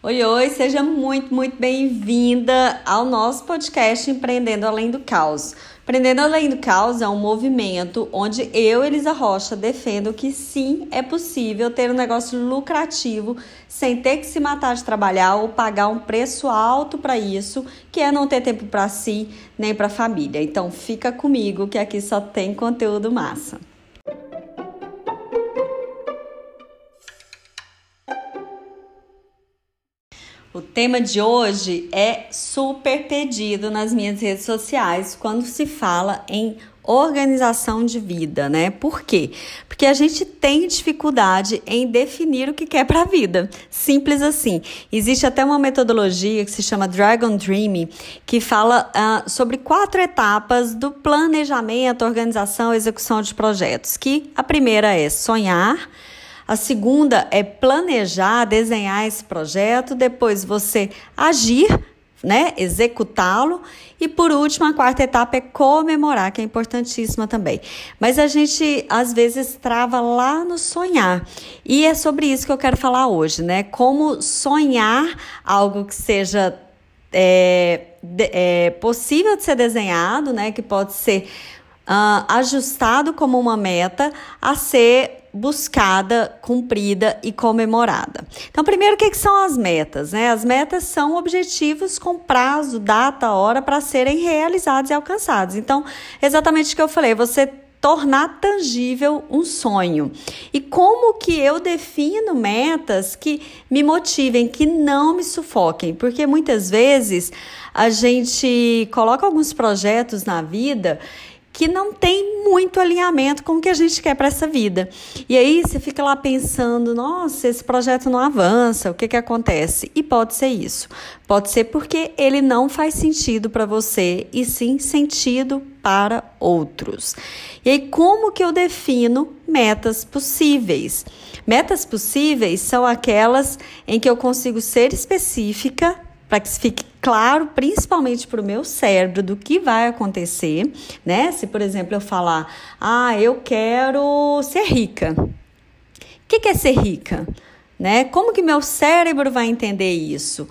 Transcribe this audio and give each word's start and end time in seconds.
Oi, 0.00 0.22
oi, 0.22 0.48
seja 0.50 0.80
muito, 0.80 1.34
muito 1.34 1.56
bem-vinda 1.58 2.80
ao 2.86 3.04
nosso 3.04 3.42
podcast 3.42 4.08
Empreendendo 4.08 4.64
Além 4.64 4.92
do 4.92 5.00
Caos. 5.00 5.56
Empreendendo 5.82 6.20
Além 6.20 6.48
do 6.48 6.58
Caos 6.58 7.02
é 7.02 7.08
um 7.08 7.18
movimento 7.18 8.08
onde 8.12 8.48
eu, 8.54 8.84
Elisa 8.84 9.10
Rocha, 9.10 9.56
defendo 9.56 10.12
que 10.12 10.30
sim, 10.30 10.86
é 10.92 11.02
possível 11.02 11.68
ter 11.72 11.90
um 11.90 11.94
negócio 11.94 12.38
lucrativo 12.38 13.36
sem 13.66 14.00
ter 14.00 14.18
que 14.18 14.26
se 14.26 14.38
matar 14.38 14.76
de 14.76 14.84
trabalhar 14.84 15.34
ou 15.34 15.48
pagar 15.48 15.88
um 15.88 15.98
preço 15.98 16.46
alto 16.46 16.96
para 16.96 17.18
isso, 17.18 17.66
que 17.90 17.98
é 17.98 18.12
não 18.12 18.28
ter 18.28 18.40
tempo 18.40 18.66
para 18.66 18.88
si 18.88 19.28
nem 19.58 19.74
para 19.74 19.88
a 19.88 19.90
família. 19.90 20.40
Então 20.40 20.70
fica 20.70 21.10
comigo 21.10 21.66
que 21.66 21.76
aqui 21.76 22.00
só 22.00 22.20
tem 22.20 22.54
conteúdo 22.54 23.10
massa. 23.10 23.58
Tema 30.78 31.00
de 31.00 31.20
hoje 31.20 31.88
é 31.90 32.26
super 32.30 33.08
pedido 33.08 33.68
nas 33.68 33.92
minhas 33.92 34.20
redes 34.20 34.44
sociais 34.44 35.18
quando 35.18 35.44
se 35.44 35.66
fala 35.66 36.24
em 36.28 36.56
organização 36.84 37.84
de 37.84 37.98
vida, 37.98 38.48
né? 38.48 38.70
Por 38.70 39.02
quê? 39.02 39.32
Porque 39.66 39.84
a 39.84 39.92
gente 39.92 40.24
tem 40.24 40.68
dificuldade 40.68 41.60
em 41.66 41.84
definir 41.84 42.48
o 42.48 42.54
que 42.54 42.64
quer 42.64 42.84
para 42.84 43.02
a 43.02 43.04
vida. 43.04 43.50
Simples 43.68 44.22
assim. 44.22 44.62
Existe 44.92 45.26
até 45.26 45.44
uma 45.44 45.58
metodologia 45.58 46.44
que 46.44 46.50
se 46.52 46.62
chama 46.62 46.86
Dragon 46.86 47.36
Dreaming, 47.36 47.88
que 48.24 48.40
fala 48.40 48.88
uh, 48.94 49.28
sobre 49.28 49.56
quatro 49.56 50.00
etapas 50.00 50.76
do 50.76 50.92
planejamento, 50.92 52.04
organização 52.04 52.72
execução 52.72 53.20
de 53.20 53.34
projetos. 53.34 53.96
Que 53.96 54.30
a 54.36 54.44
primeira 54.44 54.94
é 54.94 55.10
sonhar. 55.10 55.90
A 56.48 56.56
segunda 56.56 57.28
é 57.30 57.42
planejar, 57.42 58.46
desenhar 58.46 59.06
esse 59.06 59.22
projeto, 59.22 59.94
depois 59.94 60.46
você 60.46 60.88
agir, 61.14 61.68
né, 62.24 62.54
executá-lo 62.56 63.60
e 64.00 64.08
por 64.08 64.30
último 64.30 64.66
a 64.66 64.72
quarta 64.72 65.02
etapa 65.02 65.36
é 65.36 65.40
comemorar, 65.42 66.32
que 66.32 66.40
é 66.40 66.44
importantíssima 66.44 67.28
também. 67.28 67.60
Mas 68.00 68.18
a 68.18 68.26
gente 68.26 68.86
às 68.88 69.12
vezes 69.12 69.58
trava 69.60 70.00
lá 70.00 70.42
no 70.42 70.56
sonhar. 70.56 71.26
E 71.64 71.84
é 71.84 71.94
sobre 71.94 72.26
isso 72.26 72.46
que 72.46 72.52
eu 72.52 72.58
quero 72.58 72.78
falar 72.78 73.08
hoje, 73.08 73.42
né? 73.42 73.62
Como 73.62 74.22
sonhar 74.22 75.04
algo 75.44 75.84
que 75.84 75.94
seja 75.94 76.58
é, 77.12 77.88
é, 78.18 78.70
possível 78.80 79.36
de 79.36 79.44
ser 79.44 79.54
desenhado, 79.54 80.32
né? 80.32 80.50
Que 80.50 80.62
pode 80.62 80.94
ser 80.94 81.28
uh, 81.88 82.24
ajustado 82.28 83.12
como 83.12 83.38
uma 83.38 83.56
meta 83.56 84.12
a 84.40 84.54
ser 84.54 85.17
buscada, 85.32 86.38
cumprida 86.42 87.18
e 87.22 87.32
comemorada. 87.32 88.26
Então, 88.50 88.64
primeiro, 88.64 88.94
o 88.94 88.98
que, 88.98 89.14
são 89.14 89.44
as 89.44 89.56
metas? 89.56 90.12
Né? 90.12 90.30
As 90.30 90.44
metas 90.44 90.84
são 90.84 91.16
objetivos 91.16 91.98
com 91.98 92.18
prazo, 92.18 92.78
data, 92.78 93.32
hora 93.32 93.60
para 93.62 93.80
serem 93.80 94.18
realizados 94.18 94.90
e 94.90 94.94
alcançados. 94.94 95.56
Então, 95.56 95.84
exatamente 96.20 96.72
o 96.72 96.76
que 96.76 96.82
eu 96.82 96.88
falei, 96.88 97.14
você 97.14 97.50
tornar 97.80 98.40
tangível 98.40 99.24
um 99.30 99.44
sonho. 99.44 100.10
E 100.52 100.60
como 100.60 101.14
que 101.14 101.38
eu 101.38 101.60
defino 101.60 102.34
metas 102.34 103.14
que 103.14 103.40
me 103.70 103.82
motivem, 103.82 104.48
que 104.48 104.66
não 104.66 105.14
me 105.16 105.22
sufoquem? 105.22 105.94
Porque 105.94 106.26
muitas 106.26 106.70
vezes 106.70 107.30
a 107.72 107.88
gente 107.88 108.88
coloca 108.92 109.24
alguns 109.24 109.52
projetos 109.52 110.24
na 110.24 110.42
vida 110.42 110.98
que 111.58 111.66
não 111.66 111.92
tem 111.92 112.44
muito 112.44 112.78
alinhamento 112.78 113.42
com 113.42 113.54
o 113.54 113.60
que 113.60 113.68
a 113.68 113.74
gente 113.74 114.00
quer 114.00 114.14
para 114.14 114.28
essa 114.28 114.46
vida. 114.46 114.88
E 115.28 115.36
aí 115.36 115.60
você 115.60 115.80
fica 115.80 116.04
lá 116.04 116.14
pensando, 116.14 116.94
nossa, 116.94 117.48
esse 117.48 117.64
projeto 117.64 118.08
não 118.08 118.20
avança, 118.20 118.92
o 118.92 118.94
que 118.94 119.08
que 119.08 119.16
acontece? 119.16 119.90
E 119.92 120.00
pode 120.00 120.36
ser 120.36 120.46
isso. 120.46 120.88
Pode 121.26 121.50
ser 121.50 121.64
porque 121.64 122.12
ele 122.16 122.40
não 122.40 122.68
faz 122.68 122.94
sentido 122.94 123.50
para 123.50 123.66
você 123.66 124.28
e 124.32 124.44
sim 124.44 124.78
sentido 124.78 125.60
para 125.82 126.22
outros. 126.38 127.16
E 127.64 127.70
aí 127.70 127.88
como 127.88 128.30
que 128.30 128.44
eu 128.44 128.52
defino 128.52 129.32
metas 129.44 130.04
possíveis? 130.04 131.04
Metas 131.44 131.84
possíveis 131.84 132.60
são 132.60 132.86
aquelas 132.86 133.58
em 133.84 133.98
que 133.98 134.08
eu 134.08 134.16
consigo 134.16 134.60
ser 134.60 134.92
específica 134.92 136.07
para 136.28 136.40
que 136.40 136.48
fique 136.48 136.84
claro, 137.00 137.46
principalmente 137.54 138.26
para 138.26 138.40
o 138.40 138.44
meu 138.44 138.64
cérebro, 138.64 139.22
do 139.22 139.36
que 139.36 139.58
vai 139.58 139.86
acontecer, 139.86 140.70
né? 141.04 141.32
Se, 141.32 141.46
por 141.46 141.60
exemplo, 141.60 141.94
eu 141.94 142.00
falar, 142.00 142.52
ah, 142.80 143.18
eu 143.18 143.36
quero 143.36 144.42
ser 144.42 144.64
rica. 144.64 145.14
O 145.18 145.30
que, 146.28 146.40
que 146.40 146.48
é 146.48 146.54
ser 146.54 146.78
rica? 146.78 147.26
Né? 147.78 148.04
Como 148.04 148.32
que 148.32 148.42
meu 148.42 148.60
cérebro 148.60 149.30
vai 149.30 149.46
entender 149.46 149.92
isso? 149.92 150.48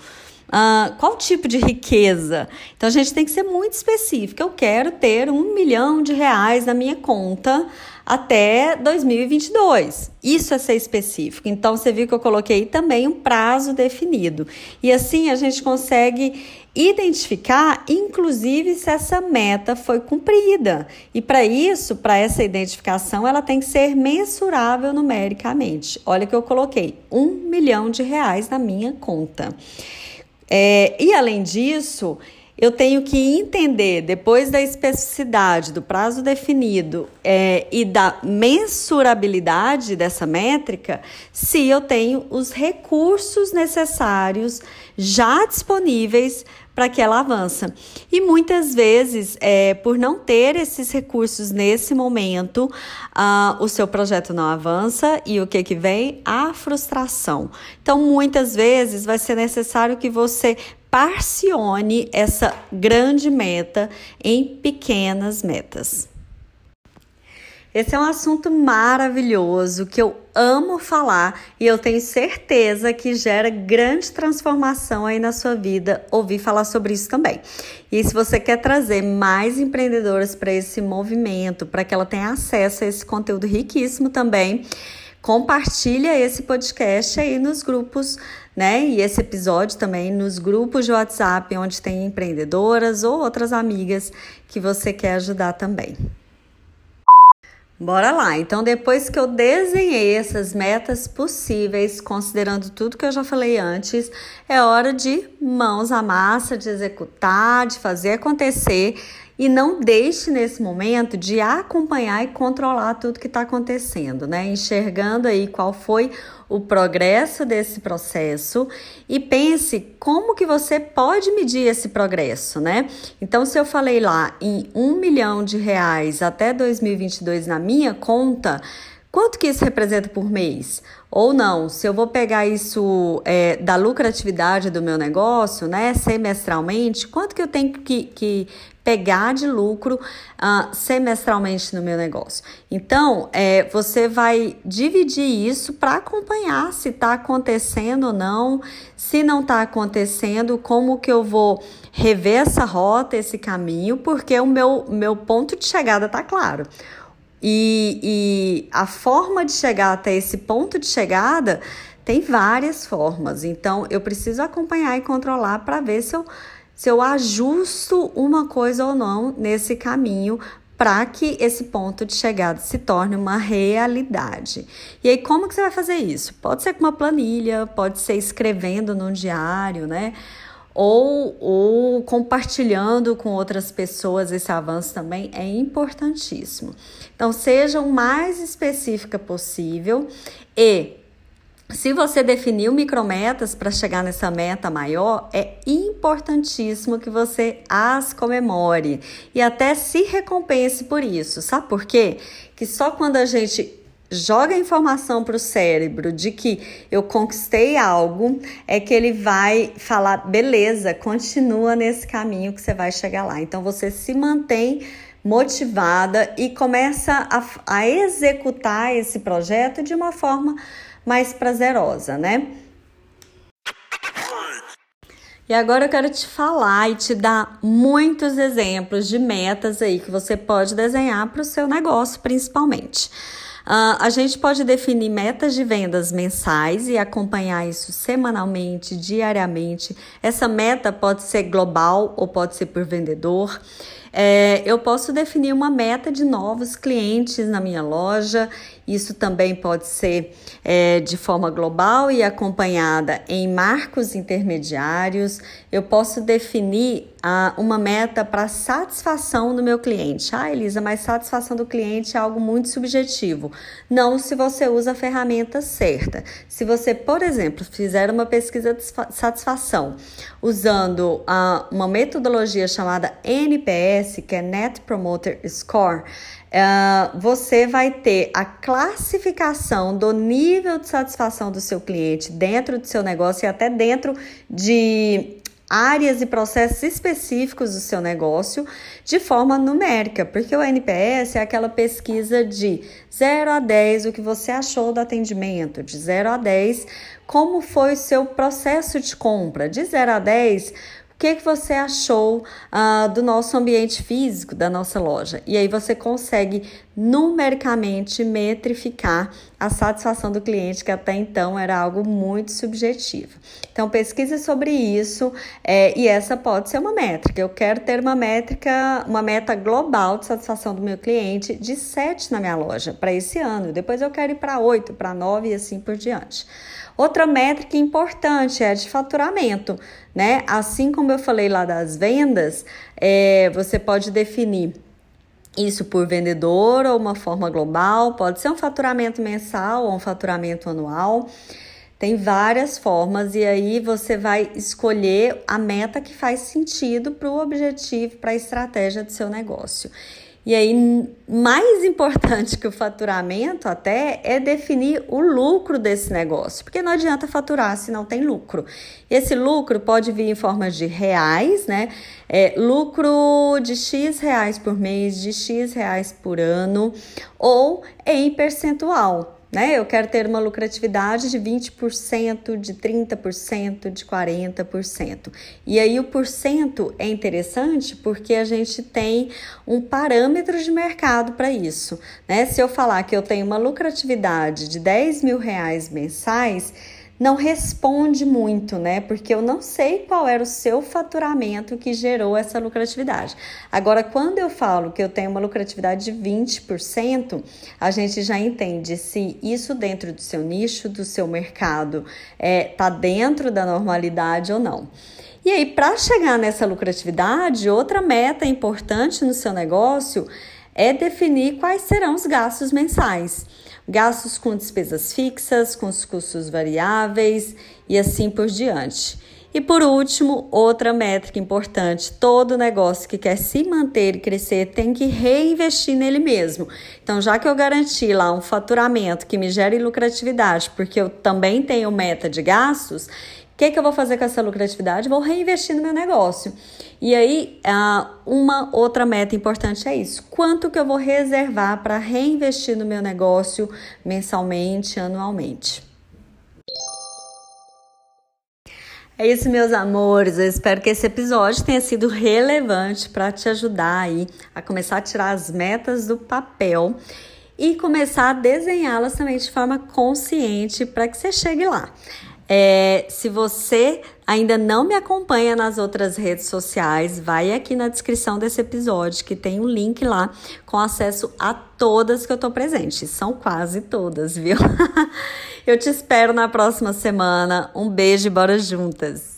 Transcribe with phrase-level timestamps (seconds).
[0.48, 2.48] Uh, qual tipo de riqueza?
[2.76, 4.42] Então a gente tem que ser muito específico.
[4.42, 7.68] Eu quero ter um milhão de reais na minha conta
[8.06, 10.10] até 2022.
[10.24, 11.50] Isso é ser específico.
[11.50, 14.48] Então você viu que eu coloquei também um prazo definido.
[14.82, 20.88] E assim a gente consegue identificar, inclusive, se essa meta foi cumprida.
[21.12, 26.00] E para isso, para essa identificação, ela tem que ser mensurável numericamente.
[26.06, 29.56] Olha que eu coloquei um milhão de reais na minha conta.
[30.50, 32.18] É, e além disso,
[32.58, 40.26] eu tenho que entender, depois da especificidade, do prazo definido é, e da mensurabilidade dessa
[40.26, 41.02] métrica,
[41.32, 44.62] se eu tenho os recursos necessários
[44.98, 47.74] já disponíveis para que ela avança.
[48.12, 52.70] E muitas vezes, é, por não ter esses recursos nesse momento,
[53.60, 56.22] o seu projeto não avança e o que, que vem?
[56.24, 57.50] A frustração.
[57.82, 60.56] Então, muitas vezes vai ser necessário que você
[60.98, 63.88] parcione essa grande meta
[64.24, 66.10] em pequenas metas.
[67.72, 73.52] Esse é um assunto maravilhoso que eu amo falar e eu tenho certeza que gera
[73.52, 77.42] grande transformação aí na sua vida ouvir falar sobre isso também.
[77.92, 82.84] E se você quer trazer mais empreendedoras para esse movimento, para que ela tenha acesso
[82.84, 84.66] a esse conteúdo riquíssimo também,
[85.22, 88.18] compartilha esse podcast aí nos grupos,
[88.56, 88.86] né?
[88.86, 94.12] E esse episódio também nos grupos de WhatsApp onde tem empreendedoras ou outras amigas
[94.48, 95.98] que você quer ajudar também.
[97.80, 98.36] Bora lá.
[98.36, 104.10] Então, depois que eu desenhei essas metas possíveis, considerando tudo que eu já falei antes,
[104.50, 108.96] é hora de mãos à massa, de executar, de fazer acontecer
[109.38, 114.48] e não deixe nesse momento de acompanhar e controlar tudo que está acontecendo, né?
[114.48, 116.12] Enxergando aí qual foi
[116.50, 118.68] o progresso desse processo
[119.08, 122.88] e pense como que você pode medir esse progresso, né?
[123.22, 128.62] Então, se eu falei lá em um milhão de reais até 2022 na minha conta,
[129.12, 130.84] Quanto que isso representa por mês?
[131.10, 137.08] Ou não, se eu vou pegar isso é, da lucratividade do meu negócio, né, semestralmente,
[137.08, 138.48] quanto que eu tenho que, que
[138.84, 142.44] pegar de lucro uh, semestralmente no meu negócio?
[142.70, 148.62] Então, é, você vai dividir isso para acompanhar se está acontecendo ou não,
[148.98, 151.64] se não está acontecendo, como que eu vou
[151.94, 156.68] rever essa rota, esse caminho, porque o meu, meu ponto de chegada está claro.
[157.42, 161.62] E, e a forma de chegar até esse ponto de chegada
[162.04, 163.44] tem várias formas.
[163.44, 166.26] Então, eu preciso acompanhar e controlar para ver se eu,
[166.74, 170.40] se eu ajusto uma coisa ou não nesse caminho
[170.78, 174.68] para que esse ponto de chegada se torne uma realidade.
[175.04, 176.36] E aí, como que você vai fazer isso?
[176.36, 180.14] Pode ser com uma planilha, pode ser escrevendo num diário, né?
[180.80, 186.76] Ou, ou compartilhando com outras pessoas esse avanço também é importantíssimo.
[187.16, 190.08] Então, seja o mais específica possível
[190.56, 190.98] e
[191.72, 199.02] se você definiu micrometas para chegar nessa meta maior, é importantíssimo que você as comemore
[199.34, 201.42] e até se recompense por isso.
[201.42, 202.20] Sabe por quê?
[202.56, 203.64] Que só quando a gente
[204.12, 209.74] joga a informação para o cérebro de que eu conquistei algo, é que ele vai
[209.78, 213.42] falar: beleza, continua nesse caminho que você vai chegar lá.
[213.42, 214.88] Então você se mantém
[215.24, 220.56] motivada e começa a, a executar esse projeto de uma forma
[221.06, 222.48] mais prazerosa, né?
[225.50, 230.12] E agora eu quero te falar e te dar muitos exemplos de metas aí que
[230.12, 233.10] você pode desenhar para o seu negócio, principalmente.
[233.68, 239.94] Uh, a gente pode definir metas de vendas mensais e acompanhar isso semanalmente, diariamente.
[240.24, 243.60] Essa meta pode ser global ou pode ser por vendedor.
[244.14, 248.50] É, eu posso definir uma meta de novos clientes na minha loja
[248.88, 255.40] isso também pode ser é, de forma global e acompanhada em marcos intermediários.
[255.70, 260.34] Eu posso definir ah, uma meta para satisfação do meu cliente.
[260.34, 263.52] Ah, Elisa, mas satisfação do cliente é algo muito subjetivo.
[263.90, 266.24] Não se você usa a ferramenta certa.
[266.48, 269.98] Se você, por exemplo, fizer uma pesquisa de satisfação
[270.42, 276.04] usando ah, uma metodologia chamada NPS, que é Net Promoter Score,
[276.48, 282.88] Uh, você vai ter a classificação do nível de satisfação do seu cliente dentro do
[282.88, 284.14] seu negócio e até dentro
[284.50, 288.66] de áreas e processos específicos do seu negócio
[289.04, 292.82] de forma numérica, porque o NPS é aquela pesquisa de
[293.14, 296.88] 0 a 10 o que você achou do atendimento, de 0 a 10
[297.26, 300.74] como foi o seu processo de compra, de 0 a 10 o
[301.18, 305.42] que, que você achou uh, do nosso ambiente físico da nossa loja?
[305.48, 306.64] E aí você consegue
[306.96, 313.40] numericamente metrificar a satisfação do cliente, que até então era algo muito subjetivo.
[313.72, 317.42] Então, pesquise sobre isso é, e essa pode ser uma métrica.
[317.42, 322.32] Eu quero ter uma métrica, uma meta global de satisfação do meu cliente de 7
[322.32, 323.74] na minha loja para esse ano.
[323.74, 326.46] Depois eu quero ir para 8, para 9 e assim por diante.
[326.98, 329.80] Outra métrica importante é a de faturamento,
[330.16, 330.44] né?
[330.48, 334.74] Assim como eu falei lá das vendas, é, você pode definir
[335.56, 340.70] isso por vendedor ou uma forma global, pode ser um faturamento mensal ou um faturamento
[340.70, 341.30] anual.
[342.00, 347.40] Tem várias formas e aí você vai escolher a meta que faz sentido para o
[347.40, 349.90] objetivo, para a estratégia do seu negócio.
[350.48, 350.74] E aí,
[351.28, 357.28] mais importante que o faturamento até é definir o lucro desse negócio, porque não adianta
[357.28, 358.64] faturar se não tem lucro.
[359.10, 361.90] Esse lucro pode vir em forma de reais, né?
[362.30, 366.94] É, lucro de X reais por mês, de X reais por ano,
[367.38, 369.78] ou em percentual né?
[369.78, 375.32] Eu quero ter uma lucratividade de 20%, de 30%, de 40%.
[375.66, 379.30] E aí o porcento é interessante porque a gente tem
[379.66, 382.46] um parâmetro de mercado para isso, né?
[382.46, 386.74] Se eu falar que eu tenho uma lucratividade de 10 mil reais mensais,
[387.20, 389.02] não responde muito, né?
[389.02, 393.36] Porque eu não sei qual era o seu faturamento que gerou essa lucratividade.
[393.72, 397.44] Agora, quando eu falo que eu tenho uma lucratividade de 20%,
[397.80, 402.06] a gente já entende se isso dentro do seu nicho, do seu mercado,
[402.38, 404.88] é, tá dentro da normalidade ou não.
[405.44, 410.28] E aí, para chegar nessa lucratividade, outra meta importante no seu negócio
[410.76, 413.46] é definir quais serão os gastos mensais
[413.88, 417.56] gastos com despesas fixas, com os custos variáveis
[417.88, 419.18] e assim por diante.
[419.54, 424.94] E por último, outra métrica importante: todo negócio que quer se manter e crescer tem
[424.94, 426.68] que reinvestir nele mesmo.
[427.02, 431.64] Então, já que eu garanti lá um faturamento que me gere lucratividade, porque eu também
[431.64, 433.08] tenho meta de gastos,
[433.58, 435.10] que, que eu vou fazer com essa lucratividade?
[435.10, 436.54] Vou reinvestir no meu negócio.
[437.02, 437.60] E aí,
[438.24, 443.02] uma outra meta importante é isso: quanto que eu vou reservar para reinvestir no meu
[443.02, 443.68] negócio
[444.06, 445.84] mensalmente, anualmente?
[449.18, 450.38] É isso, meus amores.
[450.38, 455.02] Eu espero que esse episódio tenha sido relevante para te ajudar aí a começar a
[455.02, 456.96] tirar as metas do papel
[457.58, 461.92] e começar a desenhá-las também de forma consciente para que você chegue lá.
[462.50, 468.40] É, se você ainda não me acompanha nas outras redes sociais, vai aqui na descrição
[468.40, 470.32] desse episódio que tem um link lá
[470.66, 473.06] com acesso a todas que eu tô presente.
[473.08, 474.58] São quase todas, viu?
[475.68, 477.70] eu te espero na próxima semana.
[477.76, 479.37] Um beijo e bora juntas!